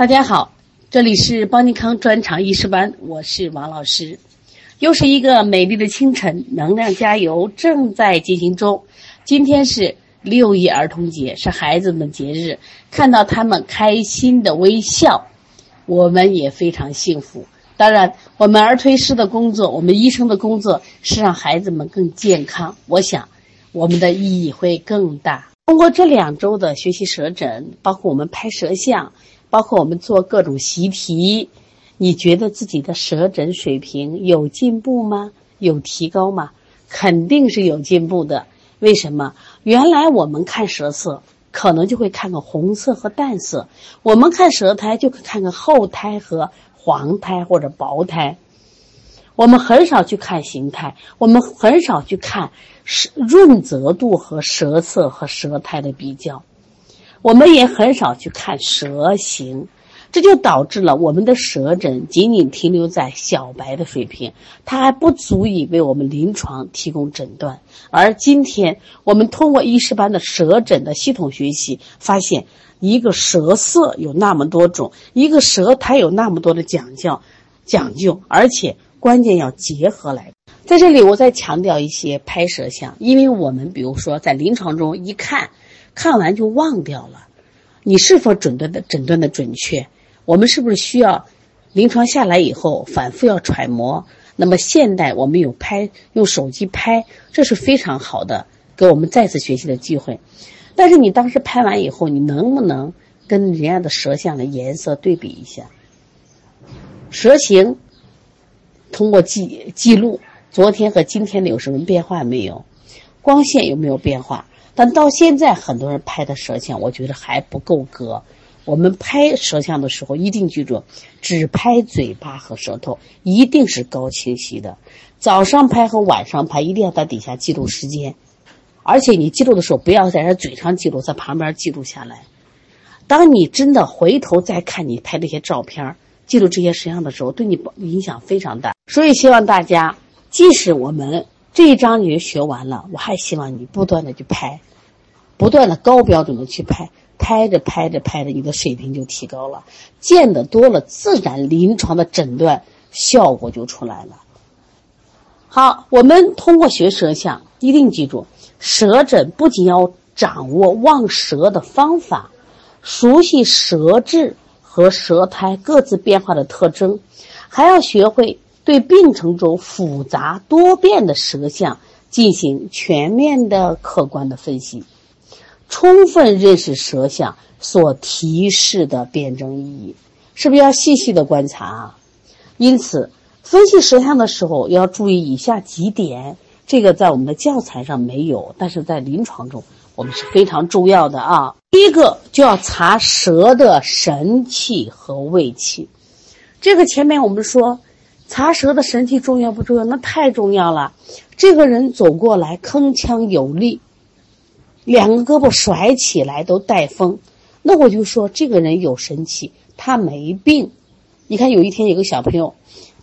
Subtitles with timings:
[0.00, 0.50] 大家好，
[0.88, 4.18] 这里是邦尼康专场医师班，我是王老师。
[4.78, 8.82] 又是一个美丽的清晨，能量加油正在进行中。
[9.26, 12.58] 今天是六一儿童节，是孩子们节日，
[12.90, 15.26] 看到他们开心的微笑，
[15.84, 17.44] 我们也非常幸福。
[17.76, 22.74] 当然，我们儿推师的工作，我们医生的工作是让孩子们更健康。
[22.86, 23.28] 我想，
[23.72, 25.50] 我们的意义会更大。
[25.66, 29.12] 通过这两周的学习舌诊，包括我们拍舌像。
[29.50, 31.50] 包括我们做各种习题，
[31.98, 35.32] 你觉得自己的舌诊水平有进步吗？
[35.58, 36.52] 有提高吗？
[36.88, 38.46] 肯定是有进步的。
[38.78, 39.34] 为什么？
[39.62, 43.66] 原来我们看舌色，可能就会看个红色和淡色；
[44.02, 48.38] 我们看舌苔，就看个厚苔和黄苔或者薄苔。
[49.36, 52.52] 我们很少去看形态，我们很少去看
[52.84, 56.42] 舌润泽度和舌色和舌苔的比较。
[57.22, 59.68] 我们也很少去看舌形，
[60.10, 64.32] 这就导致了我们的舌诊仅仅停留在小白的水平，
[64.64, 67.60] 它还不足以为我们临床提供诊断。
[67.90, 72.46] 而今天我们通过医师班的舌诊的系统学习，发现
[72.78, 77.20] 一个舌色有那么多种，一个舌苔有那么多的讲究，
[77.66, 80.32] 讲究，而且关键要结合来。
[80.64, 85.50] 在这里，我再强调一些拍舌象，因为我们比如说在临床中一看。
[85.94, 87.28] 看完就忘掉了，
[87.82, 89.86] 你是否诊断的诊断的准确？
[90.24, 91.26] 我们是不是需要
[91.72, 94.06] 临床下来以后反复要揣摩？
[94.36, 98.46] 那么现代我们有拍用手机拍，这是非常好的，
[98.76, 100.20] 给我们再次学习的机会。
[100.76, 102.94] 但是你当时拍完以后，你能不能
[103.26, 105.64] 跟人家的舌象的颜色对比一下？
[107.10, 107.76] 舌形
[108.92, 112.64] 通过记记录，昨天和今天的有什么变化没有？
[113.20, 114.46] 光线有没有变化？
[114.74, 118.22] 但到现在，很多人拍的舌象，我觉得还不够格。
[118.64, 120.84] 我们拍舌象的时候，一定记住，
[121.20, 124.76] 只拍嘴巴和舌头，一定是高清晰的。
[125.18, 128.14] 早上拍和晚上拍，一定要在底下记录时间，
[128.82, 132.22] 而且你记录的时候，不要在这嘴上记录，在旁边记录下来。
[133.06, 138.72] 当你真的回头再看你拍这些照片，记录这些舌象的时候，对你影响非常大。
[138.86, 139.96] 所以希望大家，
[140.30, 141.26] 即使我们。
[141.52, 144.60] 这一章你就学完了，我还希望你不断的去拍，
[145.36, 149.64] 不断的高标准的去拍，拍着拍着拍着，你的水平就提高了。
[149.98, 152.62] 见得多了，自然临床的诊断
[152.92, 154.20] 效果就出来了。
[155.48, 158.26] 好，我们通过学舌象，一定记住，
[158.60, 162.30] 舌诊不仅要掌握望舌的方法，
[162.80, 167.00] 熟悉舌质和舌苔各自变化的特征，
[167.48, 168.38] 还要学会。
[168.70, 174.84] 对病程中复杂多变的舌象进行全面的客观的分析，
[175.68, 179.96] 充分认识舌象所提示的辩证意义，
[180.36, 181.98] 是不是要细细的观察啊？
[182.58, 183.10] 因此，
[183.42, 189.64] 分析舌象的时候要注意以下几点，这个在我们的教材上没有，但是在临床中
[189.96, 191.56] 我们是非常重要的啊。
[191.72, 195.88] 第一个就要查舌的神气和胃气，
[196.60, 197.80] 这个前面我们说。
[198.30, 199.84] 查舌的神气重要不重要？
[199.84, 200.92] 那太重要了。
[201.36, 203.80] 这个人走过来铿锵有力，
[204.84, 207.18] 两个胳膊甩起来都带风，
[207.60, 210.70] 那我就说这个人有神气，他没病。
[211.26, 212.54] 你看有一天有个小朋友，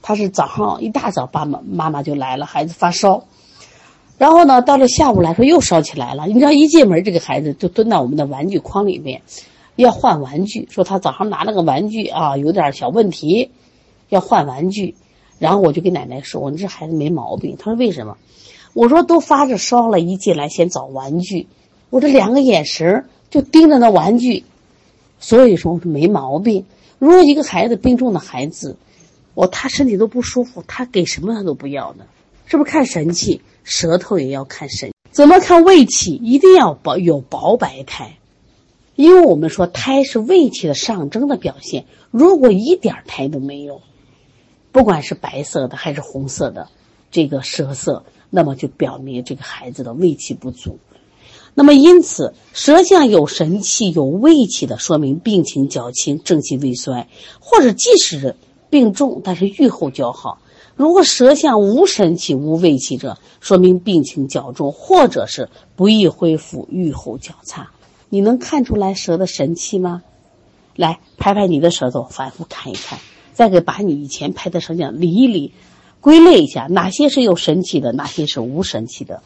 [0.02, 3.26] 他是早上一大早爸妈妈妈就来了，孩子发烧，
[4.18, 6.26] 然后呢到了下午来说又烧起来了。
[6.28, 9.24] 你知道一进门这个孩子就蹲到我们的玩具筐里面，
[9.76, 13.52] 要换玩具，说他早上拿了个玩具啊有点小问题，
[14.08, 14.96] 要换玩具。
[15.40, 18.18] 然后我就跟奶奶说：“我说这孩子没毛病。”他说：“为什么？”
[18.74, 21.48] 我说：“都发着烧了，一进来先找玩具。”
[21.90, 24.44] 我这两个眼神就盯着那玩具，
[25.20, 26.66] 所以说我说没毛病。
[27.00, 28.76] 如果一个孩子病重的孩子，
[29.36, 32.06] 我他身体都不舒服，他给什么他都不要呢？
[32.46, 33.42] 是不是看神气？
[33.64, 34.92] 舌头也要看神。
[35.12, 36.14] 怎么看胃气？
[36.16, 38.18] 一定要薄有薄白苔，
[38.96, 41.86] 因为我们说苔是胃气的上蒸的表现。
[42.12, 43.82] 如果一点苔都没有。
[44.78, 46.68] 不管是白色的还是红色的，
[47.10, 50.78] 这个舌色，那么就表明这个孩子的胃气不足。
[51.56, 57.08] 那么因此，舌象有神气、有胃气的，说明病情较轻，正气未衰；
[57.40, 58.36] 或者即使
[58.70, 60.38] 病重，但是愈后较好。
[60.76, 67.72] 如果舌象无神气、无胃气者，说明病情较重，或者是不易恢复，愈后较差。
[68.10, 70.04] 你能看出来舌的神气吗？
[70.76, 73.00] 来，拍拍你的舌头，反复看一看。
[73.38, 75.54] 再给把你以前拍的舌象理一理，
[76.02, 79.22] 归类一下，哪些是有神气的，哪些是无神气的。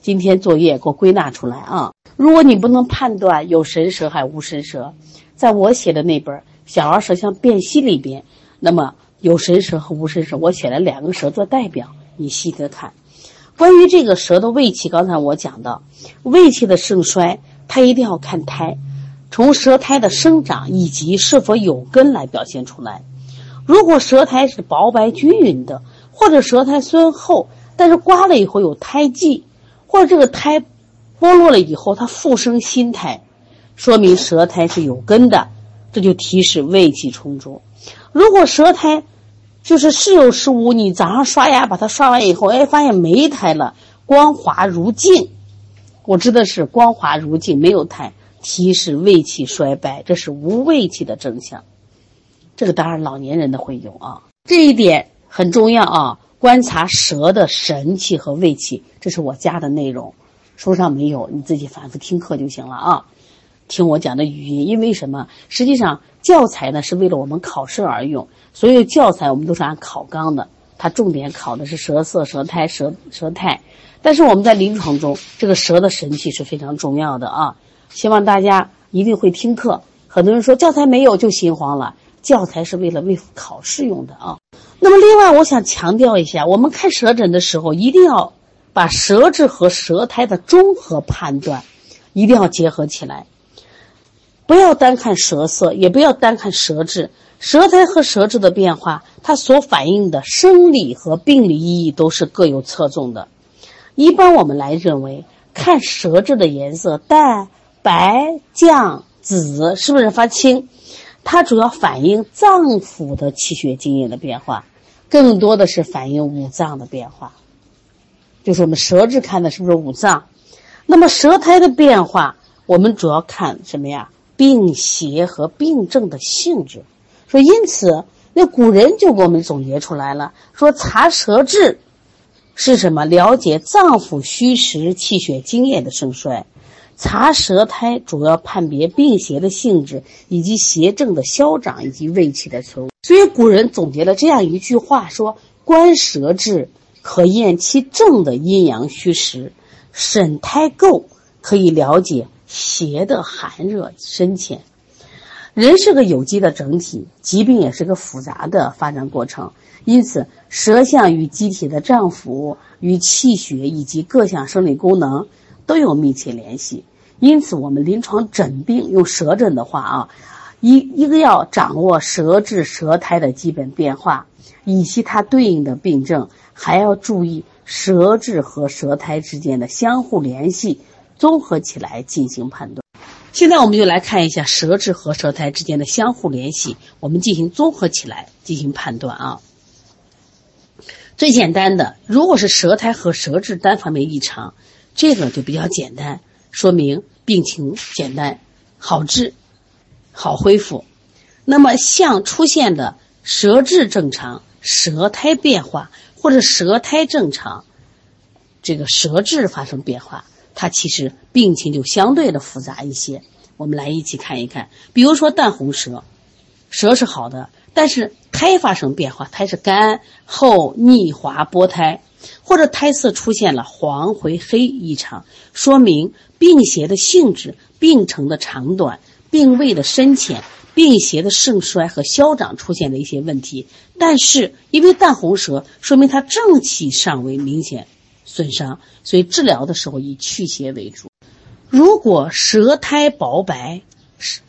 [0.00, 1.92] 今天作业给我归纳出来啊！
[2.16, 4.94] 如果你不能判断有神舌还无神舌，
[5.34, 8.22] 在我写的那本《小儿舌象辨析里边，
[8.60, 12.92] 那么有神舌和无神舌，我选了两个舌做代表，你细的看。
[13.58, 15.82] 关于这个舌的胃气，刚才我讲到，
[16.22, 18.78] 胃气的盛衰，它一定要看胎，
[19.32, 23.02] 从舌苔的生长以及是否有根来表现出来。
[23.70, 29.44] 如果舌苔是薄白均匀的，或者舌苔虽厚，但是刮了以后有胎记，
[29.86, 30.58] 或者这个苔
[31.20, 33.22] 剥落了以后它复生新苔，
[33.76, 35.50] 说明舌苔是有根的，
[35.92, 37.62] 这就提示胃气充足。
[38.10, 39.04] 如果舌苔，
[39.62, 43.74] 就是时有时无，你早上刷牙把它刷完以后，哎，发现没苔了，
[44.04, 45.30] 光滑如镜。
[46.04, 51.62] 我指的是光滑如镜，没有苔，提示胃气衰败，这是无胃气的征象。
[52.60, 56.18] 这个当然老年人的会有啊，这一点很重要啊。
[56.38, 60.12] 观察舌的神气和胃气，这是我加的内容，
[60.58, 63.06] 书上没有，你自己反复听课就行了啊。
[63.66, 65.28] 听我讲的语音，因为什么？
[65.48, 68.28] 实际上教材呢是为了我们考试而用。
[68.52, 70.46] 所有教材我们都是按考纲的，
[70.76, 73.62] 它重点考的是舌色、舌苔、舌舌态。
[74.02, 77.56] 但是我们在临床中，这个舌的神气是非常重要的啊！
[77.88, 79.80] 希望大家一定会听课。
[80.12, 84.38] 很多人说教材没有就心慌了，教材是为了为考试用的啊。
[84.78, 88.32] 那么另外，我想强调一下，我们看舌诊的时候，一定要
[88.72, 91.62] 把舌质和舌苔的综合判断，
[92.12, 93.26] 一定要结合起来，
[94.46, 97.10] 不要单看舌色，也不要单看舌质。
[97.38, 103.28] 舌苔和舌质的变化，它所反映的生理和病理意义都是各有侧重的。
[103.94, 105.24] 一般我们来认为，
[105.54, 107.48] 看舌质的颜色淡、
[107.82, 110.68] 白、绛、紫，是不是发青？
[111.24, 114.64] 它主要反映脏腑的气血津液的变化，
[115.08, 117.32] 更多的是反映五脏的变化。
[118.42, 120.24] 就是我们舌质看的是不是五脏？
[120.86, 122.36] 那么舌苔的变化，
[122.66, 124.08] 我们主要看什么呀？
[124.36, 126.82] 病邪和病症的性质。
[127.28, 131.78] 说，因此，那古人就给我们总结出来了，说查舌质
[132.54, 133.04] 是什么？
[133.04, 136.46] 了解脏腑虚实、气血津液的盛衰；
[137.02, 142.90] 查舌苔主要判别病邪的性质以及邪症的消长以及胃气的存。
[143.02, 146.68] 所以古人总结了这样一句话：说观舌质
[147.00, 149.54] 可验其正的阴阳虚实，
[149.92, 151.04] 审苔垢
[151.40, 154.60] 可以了解邪的寒热深浅。
[155.54, 159.52] 人是个有机的整体，疾病也是个复杂的发展过程。
[159.86, 165.26] 因此，舌象与机体的脏腑、与气血以及各项生理功能
[165.64, 166.84] 都有密切联系。
[167.20, 170.08] 因此，我们临床诊病用舌诊的话啊，
[170.60, 174.26] 一一个要掌握舌质、舌苔的基本变化，
[174.64, 180.80] 以及它对应的病症，还要注意舌质和舌苔之间的相互联系，
[181.18, 182.82] 综合起来进行判断。
[183.32, 189.40] 现在我们就来看一下舌质和舌苔之间的相互联系，我们进行综合起来进行判断啊。
[191.16, 194.54] 最简单的，如果是舌苔和舌质单方面异常，
[194.94, 196.20] 这个就比较简单，
[196.50, 198.40] 说明病情简单，
[198.76, 199.34] 好治，
[200.10, 200.84] 好恢复。
[201.44, 207.64] 那么像出现的舌质正常、舌苔变化，或者舌苔正常，
[208.64, 210.24] 这个舌质发生变化。
[210.56, 213.22] 它其实病情就相对的复杂一些，
[213.56, 214.68] 我们来一起看一看。
[214.92, 216.02] 比如说淡红舌，
[216.68, 222.02] 舌是好的，但是苔发生变化，苔是干、厚、腻、滑、剥苔，
[222.42, 229.00] 或者苔色出现了黄、灰、黑异常，说明病邪的性质、病程的长短、
[229.30, 230.42] 病位的深浅、
[230.74, 233.66] 病邪的盛衰和消长出现了一些问题。
[233.98, 237.86] 但是因为淡红舌，说明它正气尚未明显。
[238.24, 241.08] 损伤，所以治疗的时候以祛邪为主。
[241.68, 243.82] 如果舌苔薄白，
[244.18, 244.42] 舌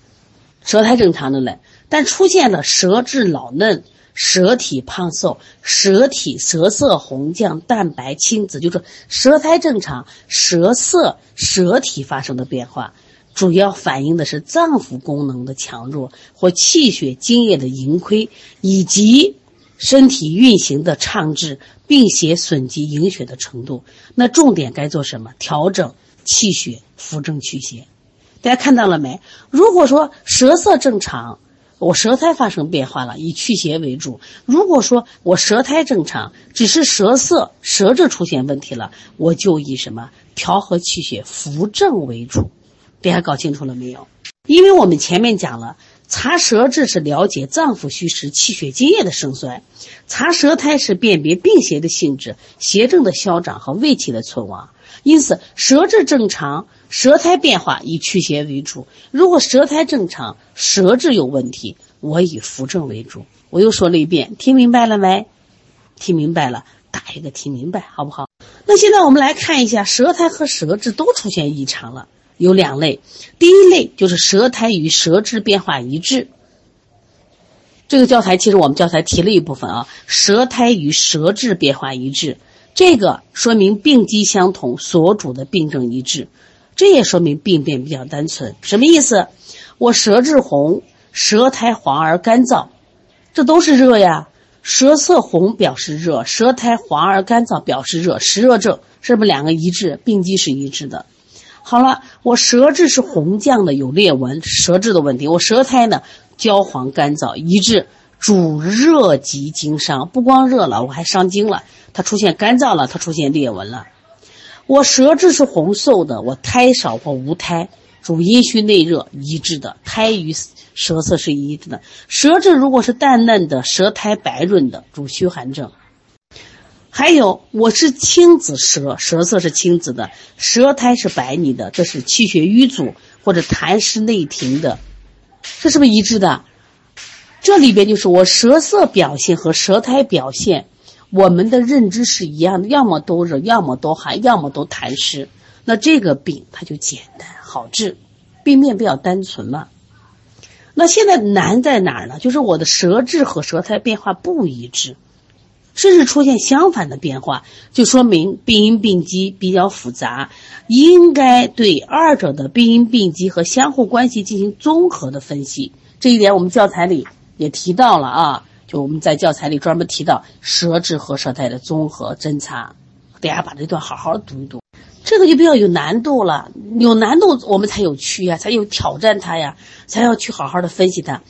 [0.64, 1.58] 舌苔正常的嘞，
[1.90, 3.84] 但出现了舌质老嫩、
[4.14, 12.94] 舌体胖瘦、舌体舌色红绛、淡白青紫，就是舌苔正常，舌色、舌体发生的变化，
[13.34, 18.30] 主要反映的是脏腑功能的强弱或气血津液的盈亏，
[18.62, 19.36] 以及。
[19.84, 25.32] 身体运行的畅滞，并且损及营血的程度，那重点该做什么？
[25.40, 27.88] 调整气血，扶正祛邪。
[28.44, 29.20] 大家看到了没？
[29.50, 31.40] 如果说舌色正常，
[31.82, 42.52] 我舌苔发生变化了，以祛邪为主；如果说我舌苔正常，只是舌色、舌质出现问题了，我就以什么调和气血、扶正为主。
[43.02, 44.08] 大家搞清楚了没有？
[44.46, 45.76] 因为我们前面讲了。
[46.14, 49.62] 查舌质是了解脏腑虚实、气血津液的盛衰；
[50.10, 54.72] 查舌苔是辨别病邪的性质、邪症的消长和胃气的存亡。
[55.04, 63.26] 因此，舌质正常，舌苔变化以祛邪为主；如果舌苔正常，舌质有问题，我以扶正为主。
[63.50, 65.26] 我又说了一遍，听明白了没？
[65.96, 68.28] 听明白了，打一个听明白，好不好？
[68.66, 73.00] 那现在我们来看一下，舌苔和舌质都出现异常了，有两类。
[73.40, 76.28] 第一类就是舌苔与舌质变化一致。
[77.88, 82.38] 这个教材其实我们教材提了一部分啊，舌苔与舌质变化一致，
[82.74, 86.28] 这个说明病机相同，所主的病症一致，
[86.82, 88.56] 这也说明病变比较单纯。
[88.64, 89.28] 什么意思？
[89.78, 92.70] 我舌质红，舌苔黄而干燥，
[93.36, 94.30] 这都是热呀。
[94.64, 100.00] 舌色红表示热，舌苔黄而干燥表示热，湿热症是不是两个一致？
[100.04, 101.06] 病机是一致的。
[101.62, 105.28] 好了，我舌质是红绛的，有裂纹，舌质的问题。
[105.28, 106.02] 我舌苔呢？
[106.36, 111.62] 焦黄干燥一致，主热及经伤，不光热了，我还伤经了。
[111.94, 113.86] 它出现干燥了，它出现裂纹了。
[114.72, 117.68] 我舌质是红瘦的，我苔少或无苔，
[118.02, 120.34] 主阴虚内热一致的，苔与
[120.74, 121.82] 舌色是一致的。
[122.08, 125.74] 舌质如果是淡嫩的，舌苔白润的，主虚寒症。
[126.90, 132.94] 还有我是青紫舌，舌色是青紫的，舌苔是白腻的，这是气血瘀阻
[133.26, 134.80] 或者痰湿内停的。
[135.60, 136.46] 这是不是一致的？
[137.42, 140.68] 这里边就是我舌色表现和舌苔表现，
[141.12, 145.28] 我们的认知是一样的，要么都热，要么都寒，要么都痰湿。
[145.66, 147.98] 那这个病它就简单好治，
[148.44, 149.68] 病面比较单纯嘛。
[150.74, 152.18] 那现在难在哪儿呢？
[152.18, 154.96] 就是我的舌质和舌苔变化不一致，
[155.76, 160.30] 甚至出现相反的变化，就说明病因病机比较复杂。
[160.68, 168.46] 应该对二者的病因病机和相互关系进行综合的分析，这一点我们教材里也提到了啊。
[168.72, 172.74] 就我们在教材里专门提到舌质和舌苔的综合侦查，
[173.20, 174.62] 大家把这段好好读一读。
[175.04, 176.50] 这个就比较有难度了，
[176.80, 181.22] 有难度我们才有趣呀，才有挑战它呀，才要去好好的分析它。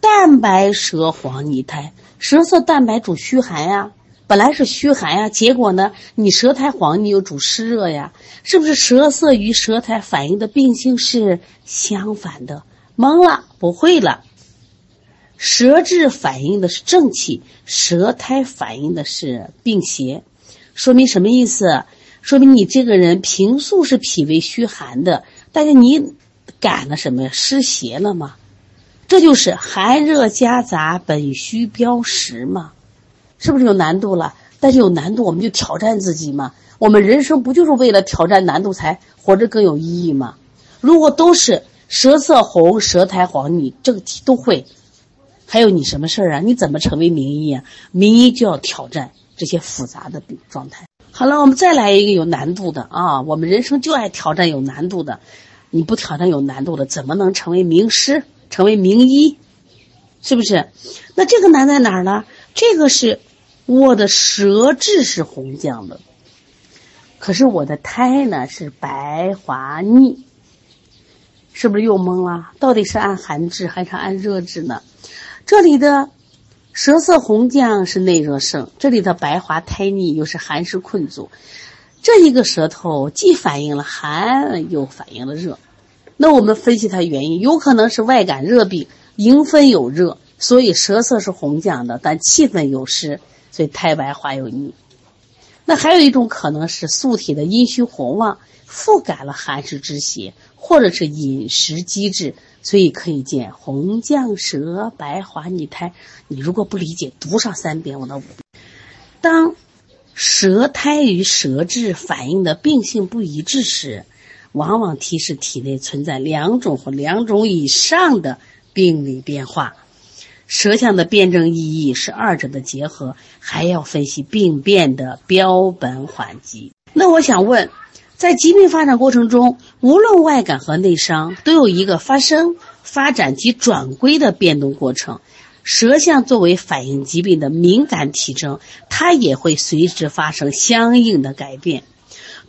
[0.00, 3.90] 蛋白舌黄腻苔，舌色蛋白主虚寒呀。
[4.28, 8.12] 本来是虚寒呀，结果呢，你舌苔黄，你又主湿热呀，
[8.44, 12.62] 是不是舌色与舌苔反映的病性是相反的？
[12.96, 14.22] 懵了，不会了。
[15.46, 20.22] 舌质反映的是正气，舌苔反映的是病邪，
[20.72, 21.84] 说明什么意思？
[22.22, 25.22] 说明你这个人平素是脾胃虚寒的，
[25.52, 26.14] 但是你
[26.60, 27.30] 感了什么呀？
[27.30, 28.36] 湿邪了吗？
[29.06, 32.72] 这就是寒热夹杂，本虚标实嘛。
[33.36, 34.32] 是不是有难度了？
[34.60, 36.54] 但是有难度，我们就挑战自己嘛。
[36.78, 40.36] 我们人生不就是为了挑战难度才活着更有意义吗？
[40.80, 44.64] 如果都是舌色红、舌苔黄，你这个题都会，
[45.46, 46.40] 还有你什么事儿啊？
[46.40, 47.64] 你怎么成为名医啊？
[47.92, 50.86] 名医就要挑战这些复杂的状态。
[51.10, 53.22] 好了，我们再来一个有难度的啊！
[53.22, 55.20] 我们人生就爱挑战有难度的，
[55.70, 59.38] 你不挑战有难度的，怎么能成为名师、成为名医？
[60.22, 60.68] 是不是？
[61.14, 62.24] 那这个难在哪儿呢？
[62.54, 63.20] 这个是。
[63.66, 65.98] 我的舌质是红绛的，
[67.18, 70.26] 可是我的苔呢是白滑腻，
[71.54, 72.50] 是不是又懵了？
[72.58, 74.82] 到底是按寒治还是按热治呢？
[75.46, 76.08] 这里的
[76.72, 81.30] 舌色红绛是内热盛，这里的白滑苔腻又是寒湿困阻，
[82.02, 85.58] 这一个舌头既反映了寒，又反映了热。
[86.16, 88.86] 那我们分析它原因，有可能是外感热病，
[89.16, 93.20] 迎分有热，所以舌色是红绛的，但气分有湿。
[93.50, 94.74] 所以苔白滑有腻，
[95.64, 105.92] 那还有一种可能是素体的阴虚火旺，覆盖了寒湿之邪，或者是饮食机制，所以可以见红绛舌、白滑腻苔。
[106.28, 108.20] 你如果不理解，读上三遍我的。
[109.20, 109.54] 当
[110.12, 114.04] 舌苔与舌质反映的病性不一致时，
[114.52, 118.38] 往往提示体内存在两种或两种以上的
[118.74, 119.76] 病理变化。
[120.46, 126.72] 舌象的辩证意义是二者的结合，还要分析病变的标本缓急。
[126.92, 127.70] 那我想问，
[128.16, 135.20] 在疾病发展过程中，无论外感和内伤，都有一个发生、发展及转归的变动过程。
[135.62, 138.60] 舌象作为反映疾病的敏感体征，
[138.90, 141.84] 它也会随之发生相应的改变。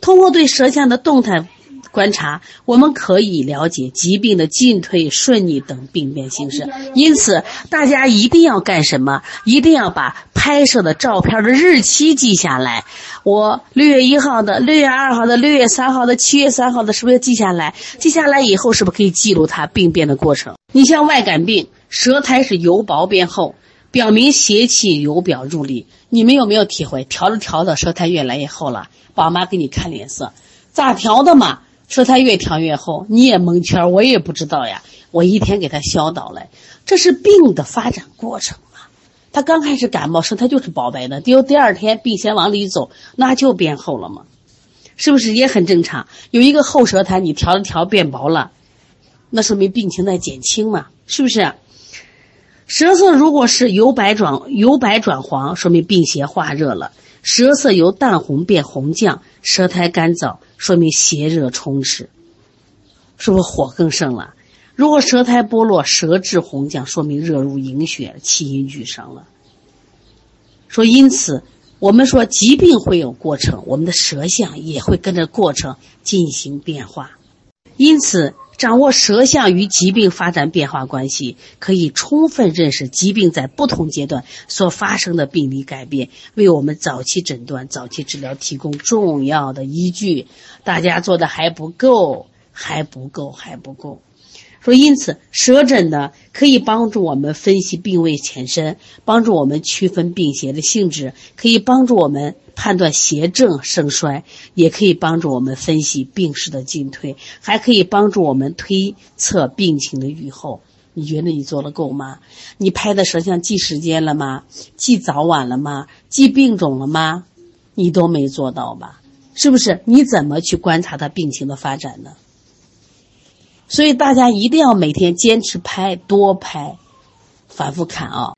[0.00, 1.48] 通过对舌象的动态。
[1.96, 6.68] 观察，我们可以了解疾病的进退、顺逆等病变形式。
[6.94, 9.22] 因此，大家一定要干什么？
[9.46, 12.84] 一定要把拍摄的照片的日期记下来。
[13.24, 17.74] 我六月一号的、六月二号的、六月三号的、七月三号的，是不是要记下来？
[17.98, 20.54] 记下来以后，是不是可以记录它病变的过程？
[20.74, 23.54] 你像外感病，舌苔是由薄变厚，
[23.90, 25.86] 表明邪气由表入里。
[26.10, 27.04] 你们有没有体会？
[27.04, 28.90] 调着调着，舌苔越来越厚了。
[29.14, 30.32] 宝妈给你看脸色，
[30.72, 31.60] 咋调的嘛？
[31.88, 34.82] 舌苔越调越厚，你也蒙圈，我也不知道呀。
[35.12, 36.48] 我一天给他消导了，
[36.84, 38.90] 这是病的发展过程啊。
[39.32, 44.22] 他刚开始感冒，舌苔就是薄白的，第第二天病先往里走，那就变厚了嘛，
[44.96, 46.06] 是不是也很正常？
[46.30, 48.50] 有一个厚舌苔，你调了调变薄了，
[49.30, 51.52] 那说明病情在减轻嘛，是不是？
[52.66, 56.90] 舌色如果是由白转由白转黄，说明病邪化热了；
[57.22, 62.08] 舌色由淡红变红绛，舌苔干燥，说明邪热充斥，
[63.16, 64.34] 是不是火更盛了？
[64.74, 69.26] 如果舌苔剥落，舌质红绛，说明热入营血，气阴俱伤了。
[70.68, 71.42] 说因此，
[71.78, 77.18] 我们说疾病会有过程，我们的舌象也会跟着过程进行变化，
[77.76, 78.34] 因此。
[78.56, 90.26] 掌握舌象与疾病发展变化关系，可以充分认识疾病在不同阶段所发生的病理改变，为我们早期诊断、早期治疗提供重要的依据。
[90.64, 94.00] 大家做的还不够，还不够，还不够。
[94.66, 110.60] 说，因此舌诊呢，可以帮助我们分析病位浅深，帮助我们区分病邪的性质，可以帮助我们判断邪正盛衰，也可以帮助我们分析病势的进退，还可以帮助我们推测病情的预后。
[110.94, 112.18] 你觉得你做的够吗？
[112.58, 114.42] 你拍的舌象记时间了吗？
[114.76, 115.86] 记早晚了吗？
[116.08, 117.24] 记病种了吗？
[117.76, 119.00] 你都没做到吧？
[119.34, 119.82] 是不是？
[119.84, 122.14] 你怎么去观察他病情的发展呢？
[123.68, 126.76] 所以大家一定要每天坚持拍，多拍，
[127.48, 128.34] 反复看啊。